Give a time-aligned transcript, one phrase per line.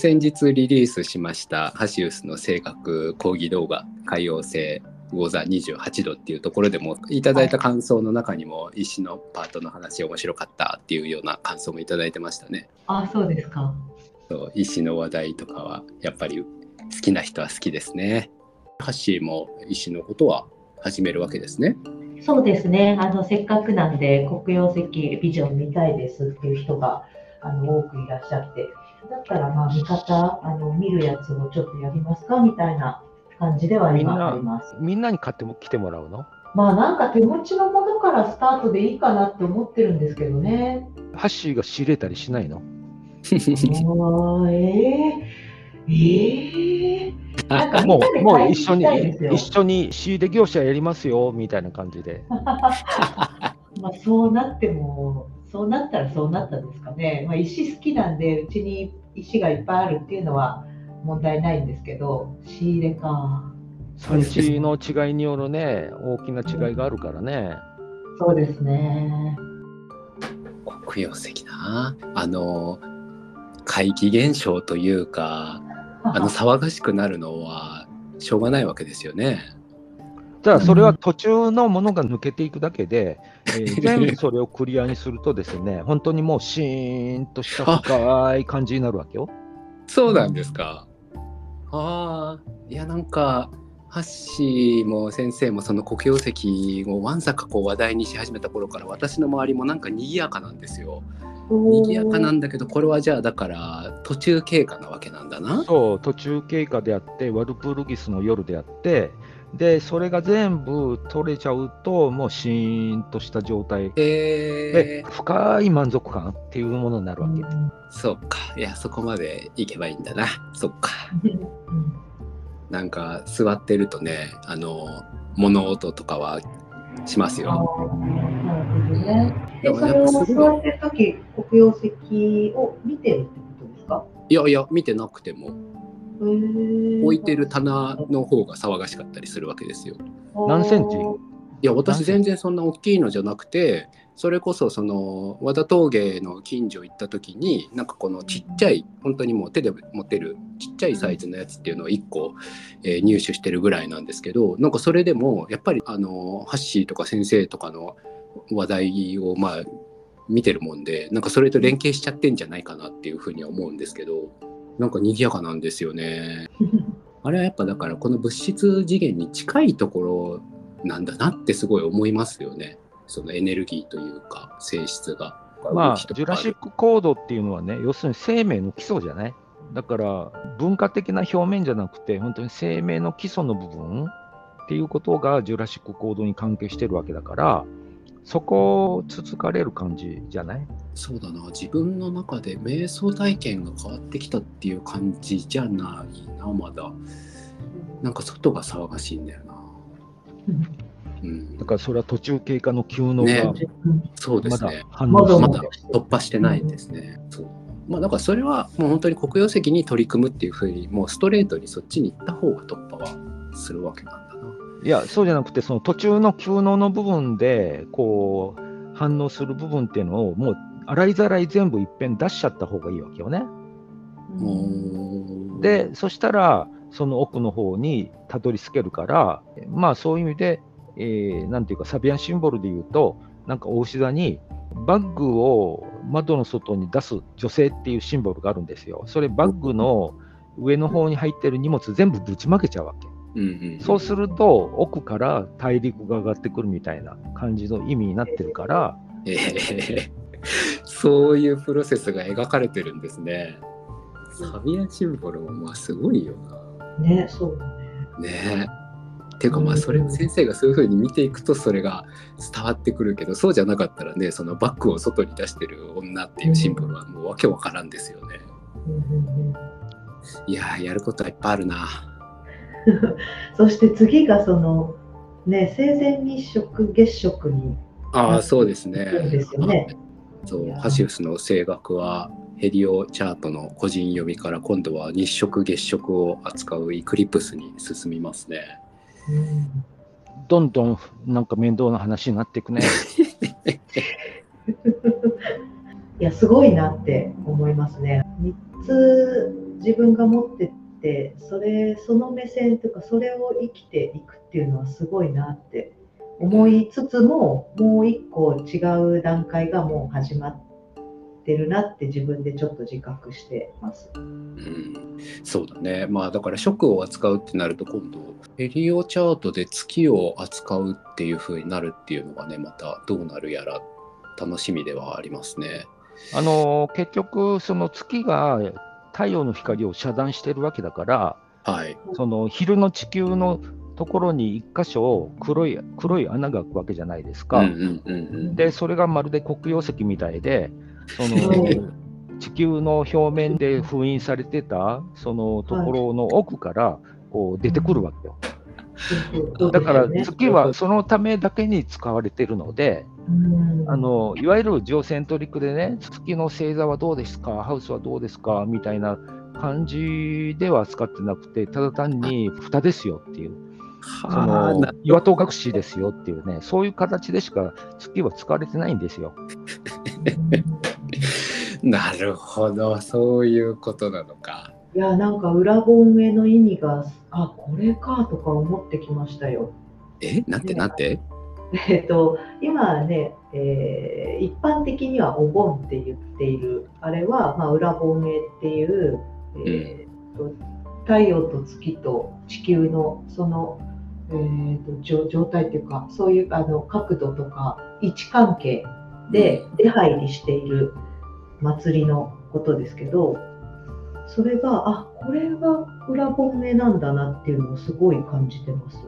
[0.00, 12.70] 先日リリースしましたハシウスの性格講義動画海洋性魚座28度っていうところでもいただいた感想の中にも石のパートの話面白かったっていうような感想もいただいてましたね。
[12.86, 13.74] あそうですか。
[14.30, 16.46] そう石の話題とかはやっぱり好
[17.02, 18.30] きな人は好きですね。
[18.78, 20.46] ハッも石のことは
[20.80, 21.76] 始めるわけですね。
[22.22, 22.96] そうですね。
[22.98, 24.88] あのせっかくなんで黒曜石
[25.20, 27.04] ビジョン見たいですっていう人が
[27.42, 28.66] あの多くいらっしゃって、
[29.08, 33.02] だったらまあ見方あの見るやつをちょっとやりますかみたいな
[33.38, 34.76] 感じでは今あります。
[34.80, 36.26] みんなに買っても来てもらうの？
[36.54, 40.88] まあなんか手持ちのものからスタートでいいかなって思ってるんですけどね。
[41.14, 42.56] ハッシーが仕入れたりしないの？
[43.22, 48.84] あえー、えー、なんかもうもう一緒に
[49.32, 52.24] 一緒に仕入れ業者やりますよみたいな感じで。
[53.80, 57.24] まあそうなってもそうなったらそうなったんですかね。
[57.26, 60.64] まあ、石好きなんでうちに石がいっぱいあるっていうのは
[61.04, 63.44] 問題ないんですけど、仕入れか。
[63.96, 67.56] 産地の違いによるね、大きな違いがあるからね。
[68.18, 69.36] そうですね。
[70.86, 71.96] 黒曜石な。
[72.14, 72.78] あの、
[73.64, 75.62] 怪奇現象というか、
[76.02, 77.86] あの騒がしくなるのは
[78.18, 79.40] しょうがないわけですよね。
[80.42, 89.28] じゃあそれは途中のものが抜けていくだけで、えー、全部それをクリアにするとですね、 本当にもうシーンとした深い感じになるわけよ。
[89.86, 90.86] そうなんですか。
[91.72, 93.50] ああ、いやなんか、
[93.90, 101.02] ハッシーも先生もその黒曜石をわんさかこう話題にし始めた頃から私の周りもなんか賑やかなんですよ。
[101.50, 105.64] 賑やかなんだけどこれはじゃあだから途中経過なわけなんだな。
[105.64, 109.10] そう途中経過であってワルプルギスの夜であって
[109.54, 113.90] でそれが全部取れちゃうともうシーンとした状態。
[113.92, 117.42] で深い満足感っていうものになるわけ、
[117.90, 118.38] そっか。
[118.56, 120.26] いやそこまでいけばいいんだな。
[120.54, 120.90] そっか。
[122.70, 125.02] なんか座ってるとねあの
[125.36, 126.40] 物音とかは
[127.04, 127.48] しますよ。
[127.48, 127.94] なるほど
[129.00, 129.34] ね。
[129.62, 130.20] でそれを座
[130.58, 131.16] ってる時
[131.50, 133.26] 黒曜石を見てるって
[133.60, 134.04] ことですか？
[134.28, 135.50] いやいや見てなくても
[136.20, 139.96] 置いてる棚の方が騒がしかったりするわけですよ。
[140.48, 140.96] 何センチ？
[141.62, 152.34] いや私全然そんな大きいのじゃなくてそれこそその和田峠の近所行った時になんかこのちっちゃい本当にもう手で持てるちっちゃいサイズのやつっていうのを1個、
[152.82, 157.96] えー、入手してるぐらいなんですけどなんかそれでもやっぱりあのハッシーとか先生とかの
[158.50, 159.62] 話題をまあ
[160.30, 164.49] 見てるもんでなんかそれと連携しちゃってんじゃないかなっていうふうには思うんですけど。
[164.78, 166.48] なんか賑やかなんですよね。
[167.22, 170.42] あれはやっぱだからこの物質次元に近いところ
[170.84, 172.78] なんだなってすごい思いますよね。
[173.06, 175.38] そのエネルギーというか性質が。
[175.74, 179.34] まあ、ジュラシックコードっていうのはね、要するに生命の基礎じゃない？
[179.74, 184.06] だから文化的な表面じゃなくて、本当に生命の基礎の部分っ
[184.68, 187.64] ていうことがジュラシックコードに関係してるわけだから、
[188.24, 190.66] そこをつつかれる感じじゃない？
[190.94, 191.46] そうだな。
[191.46, 196.92] 自分の中で瞑想体験が変わってきたっていう感じじゃないなまだ。
[198.02, 199.54] なんか外が騒がしいんだよな、
[201.22, 203.66] うん、だからそれは途中経過の急能が、ね、
[204.14, 204.84] そうですね。
[205.06, 205.60] まだまだ
[205.92, 207.46] 突破してないですね、そう。
[207.88, 214.34] まあだからそれはもう本当に黒曜石に取り組むっていうふうにもうストレートにそっちに行った方が突破はするわけなんだ
[214.82, 223.44] いや、そうじゃなくて、その途中の急能の部分で、こう、反応する部分っていうのを、もう、洗いざらい全部いっぺん出しちゃった方がいいわけよね。
[225.60, 230.60] で、そしたら、その奥の方にたどり着けるから、まあそういう意味で、
[230.96, 233.16] えー、なんていうか、サビアンシンボルで言うと、
[233.46, 234.40] なんか大志座に
[234.86, 239.04] バッグを窓の外に出す女性っていうシンボルがあるんですよ。
[239.06, 240.14] それバッグの
[240.58, 243.09] 上の方に入ってる荷物全部ぶちまけちゃうわけ。
[243.34, 250.10] うんうん、そうすると奥から大陸が上がってくるみたいな感じの意味になってるから、えー、
[250.84, 253.58] そういうプロセスが描かれてるんですね。
[254.32, 256.34] サビアシンボルもまあすごいよ
[256.98, 256.98] な。
[256.98, 257.66] ねそうだ
[258.18, 258.30] ね。
[258.56, 258.80] ね
[259.40, 262.04] ていうかまあそれ先生がそういうふうに見ていくとそれが
[262.52, 268.40] 伝わってくるけどそうじゃなかったらねそのバッグを外に出してる女っていうシンボルはもうわけわからんですよね。
[270.46, 272.09] いややることはいっぱいあるな。
[273.56, 274.94] そして次がその、
[275.46, 277.76] ね、生前日食月食に
[278.12, 279.04] ああそうですね。
[279.30, 279.96] ですよね
[280.46, 288.80] そうハシウスの声楽はヘリオチャートの個人読みから今度は日食月食を扱うイクリプスに進みますね。
[289.28, 289.84] うん、
[290.48, 292.82] どんどんなんか面倒な話になっていくね。
[296.20, 298.26] いやすごいなって思いますね。
[298.42, 298.54] 3
[298.84, 305.92] つ自分が持ってってそれその目線というかそれを生きていくっていうのはすごいなって
[306.38, 308.78] 思いつつももう一個違
[309.18, 310.60] う段階がもう始まっ
[311.44, 314.10] てるなって自分でちょっと自覚してます。
[314.14, 318.18] うん、そうだねまあだから食を扱うってなると今度
[318.58, 323.80] エリオチャートで月を扱うっていう風になるっていうのがねまたどうなるやら
[324.38, 325.86] 楽しみではありますね。
[326.34, 328.58] あのー結局、その月が
[329.20, 331.98] 太陽の光を遮断してるわけだから、はい。
[332.14, 333.60] その昼の地球の
[333.94, 337.58] ところに一箇所黒い黒い穴が開くわけじゃないですか。
[337.58, 338.18] うんうんうんう
[338.52, 338.56] ん。
[338.56, 340.70] で、それがまるで黒曜石みたいで、
[341.18, 341.80] そのはい
[342.40, 346.98] 地球の表面で封印されてたそのところの奥から
[347.30, 348.38] こう出てくるわけよ。
[349.72, 353.90] だから月はそのためだけに使われてるので、うん。
[353.90, 359.18] あのいわゆるジオセントリックでね、月の星座はどうですか、ハウスはどうですかみたいな
[359.60, 363.56] 感じでは使ってなくて、ただ単に蓋ですよっていう、
[364.22, 369.34] そはあ、のな岩戸隠しですよっていうね、そういう形でしか月は使われてないんですよ。
[371.82, 374.72] なるほど、そういうことなのか。
[374.94, 379.70] いやなんか裏本への意味があこれかとか思ってきましたよ。
[380.20, 380.42] え？
[380.48, 381.20] なんてなんて？
[381.88, 389.20] えっと今ね、えー一般的にはお盆って言っているあれは、まあ、裏本へっていう、
[389.66, 390.52] えーと
[391.04, 393.78] 太陽と月と地球のその、
[394.30, 398.84] えーと状状態っていうかそういうあの角度とか位置関係
[399.30, 400.94] で出入りしている
[401.60, 403.36] 祭りのことですけど
[404.34, 408.98] それがあこれが裏本命なんだなっていうのをすごい感じてます。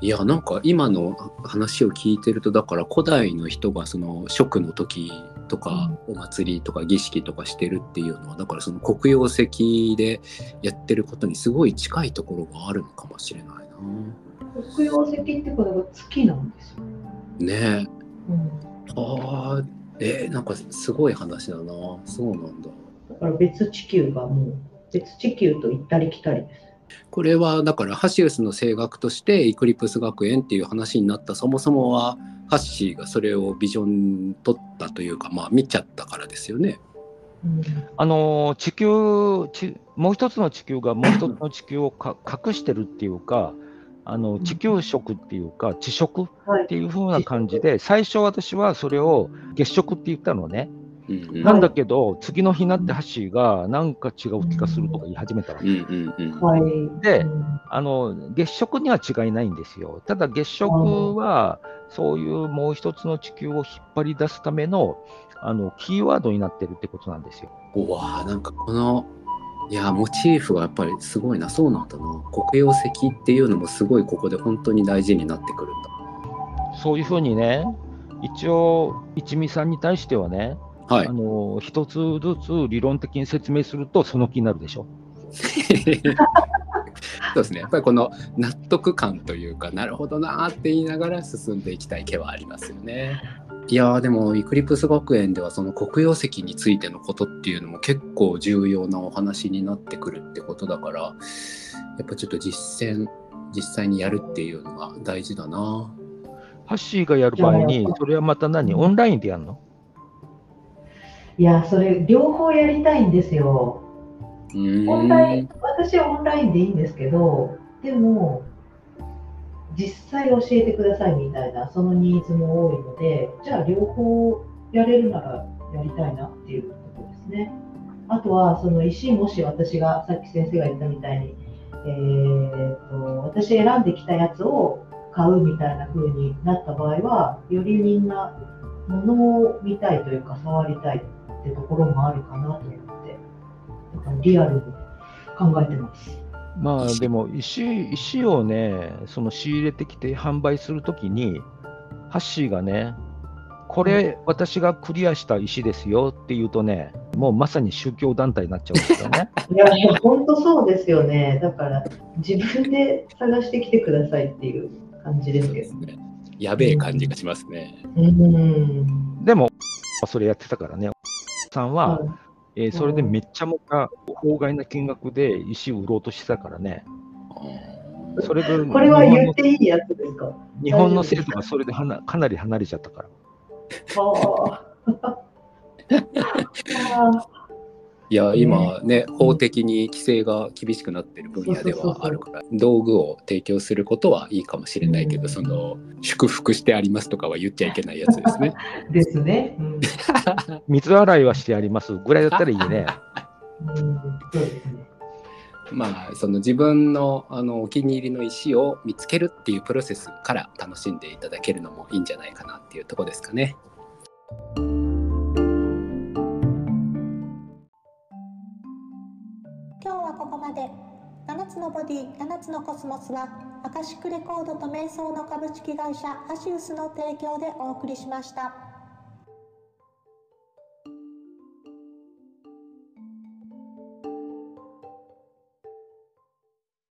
[0.00, 5.12] いやなんか今の話を聞いてるとだから古代の人がその食の時
[5.46, 10.20] とかお祭りとか儀式とかしてるっていうのはだからその黒曜石で
[10.62, 13.70] やってることにすごい近いところがあるのかもしれない
[14.74, 16.80] 黒曜石ってことが月なんですよ。
[17.38, 17.46] な。
[17.46, 17.88] ね
[18.28, 18.36] うん
[18.88, 18.92] え。
[18.96, 21.72] ああえーなんかすごい話だな。
[22.04, 22.68] そうなんだ。
[23.10, 24.54] だから別地球がもう
[24.92, 26.60] 別地球と行ったり来たりです。
[27.10, 32.16] これはだからハシウスの声楽としてイクリプス学園っていう話になったそもそもは
[32.48, 36.80] ハッシーがそれをビジョン取ったというかまあ見ちゃったからですよね。
[37.44, 37.62] うん
[37.96, 43.54] あのー地球ち、もう一つの地球がもう一つの地球をか隠してるっていうか、
[44.10, 50.68] あの地球食っていうか、地食はいっていう風な感じで、最初私はそれを月食って言ったのね。
[51.08, 55.66] うんうんなんだけど、次の日になってハッシーがなんか違う気がするとか言い始めたわけ。
[55.68, 56.60] うんうんうんはい。
[57.02, 60.02] でうんあの月食には違いないんですよ。
[60.06, 63.64] ただ月食はそういうもう一つの地球を引っ
[63.94, 64.98] 張り出すための
[65.42, 67.50] あのキーワードになってるってことなんですよ。
[67.74, 69.06] うわあなんかこの
[69.70, 75.90] いやモチーフがやっぱりすごいなそうなんだな黒曜石っていうのもすごいここで本当に大事になってくるんだ。
[76.82, 77.64] そういうふうにね、
[78.22, 80.56] 一応、一味さんに対してはね、
[80.88, 81.12] はいあ。
[81.12, 84.86] の一つずつ理論的に説明するとその気になるでしょ。
[87.32, 93.22] そうですねやっぱりこの納得感というかなるほどなーって言いながら進んでいきたい気はありますよね。
[93.70, 101.14] いやーでもイクリプス学園ではその黒曜石についてのことっていうのも結構重要なお話になってくるってことだからや
[102.02, 103.06] っぱちょっと実践
[103.54, 105.94] 実際にやるっていうのが大事だな。
[106.66, 108.74] ハッシーがやる場合に、それはまた何？
[108.74, 109.60] オンラインでやるの？
[111.36, 113.82] いや、それ両方やりたいんですよ。
[114.54, 118.44] うーんオンライン、私はオンラインでいいんですけど、でも、
[119.76, 127.52] 実際教えてくださいみたいな、そのニーズも多いので、じゃあ両方やれるならやりたいなっていうことですね。
[128.08, 131.36] あとは、その石、もし私が、さっき先生が言ったみたいに、
[131.86, 138.36] えー、と私選んできたやつを買うみたいな風になった場合は、よりみんな
[138.88, 143.16] 物を見たいというか、触りたいってところもあるかなと思って、
[144.22, 144.60] リアルに
[145.38, 146.29] 考えてます。
[146.60, 151.40] まあでも石、石をね、その仕入れてきて販売するときに、
[152.10, 152.94] ハッシーがね、
[153.68, 159.30] これ、私がクリアした石ですよって言うとね、もうまさに宗教団体になっちゃうんですよね。
[159.54, 159.66] いや、
[160.02, 161.38] 本当そうですよね。
[161.40, 161.84] だから、
[162.18, 164.70] 自分で探してきてくださいっていう
[165.02, 165.76] 感じですけど。
[165.86, 165.98] ね
[166.38, 167.84] やべえ感じがしますね。
[167.96, 169.24] うん。
[169.24, 169.48] でも、
[170.06, 170.90] それやってたからね、
[171.52, 176.84] さんは、はいえーそれでめっちゃめちゃ法外な金額で石売ろうとしてたからね、
[178.20, 180.36] それでこれは言っていいやつですか？
[180.62, 183.08] 日本の生徒がそれではなかなり離れちゃったから。
[183.98, 184.64] あ
[185.02, 185.18] あ。
[188.10, 198.54] いや今ね法的に規制が厳しくなってる分野ではあるから道具を提供することはいいかもしれないけど、うんその祝福してありますとかは言っちゃいけないやつですね。
[198.90, 199.54] ですね。
[199.60, 199.80] うん。
[200.66, 202.86] 水洗いはしてありますぐらいだったらいいね。
[205.70, 213.56] まあその自分のあのお気に入りの石を見つけるっていうプロセスから楽しんでいただけるのもいいんじゃないかなっていうところですかね。
[219.90, 220.70] 今日はここまで
[221.26, 223.28] 7つのボディ7つのコスモスは
[223.64, 228.69] アカシックレコードと瞑想の株式会社アシウスの提供でお送りしました。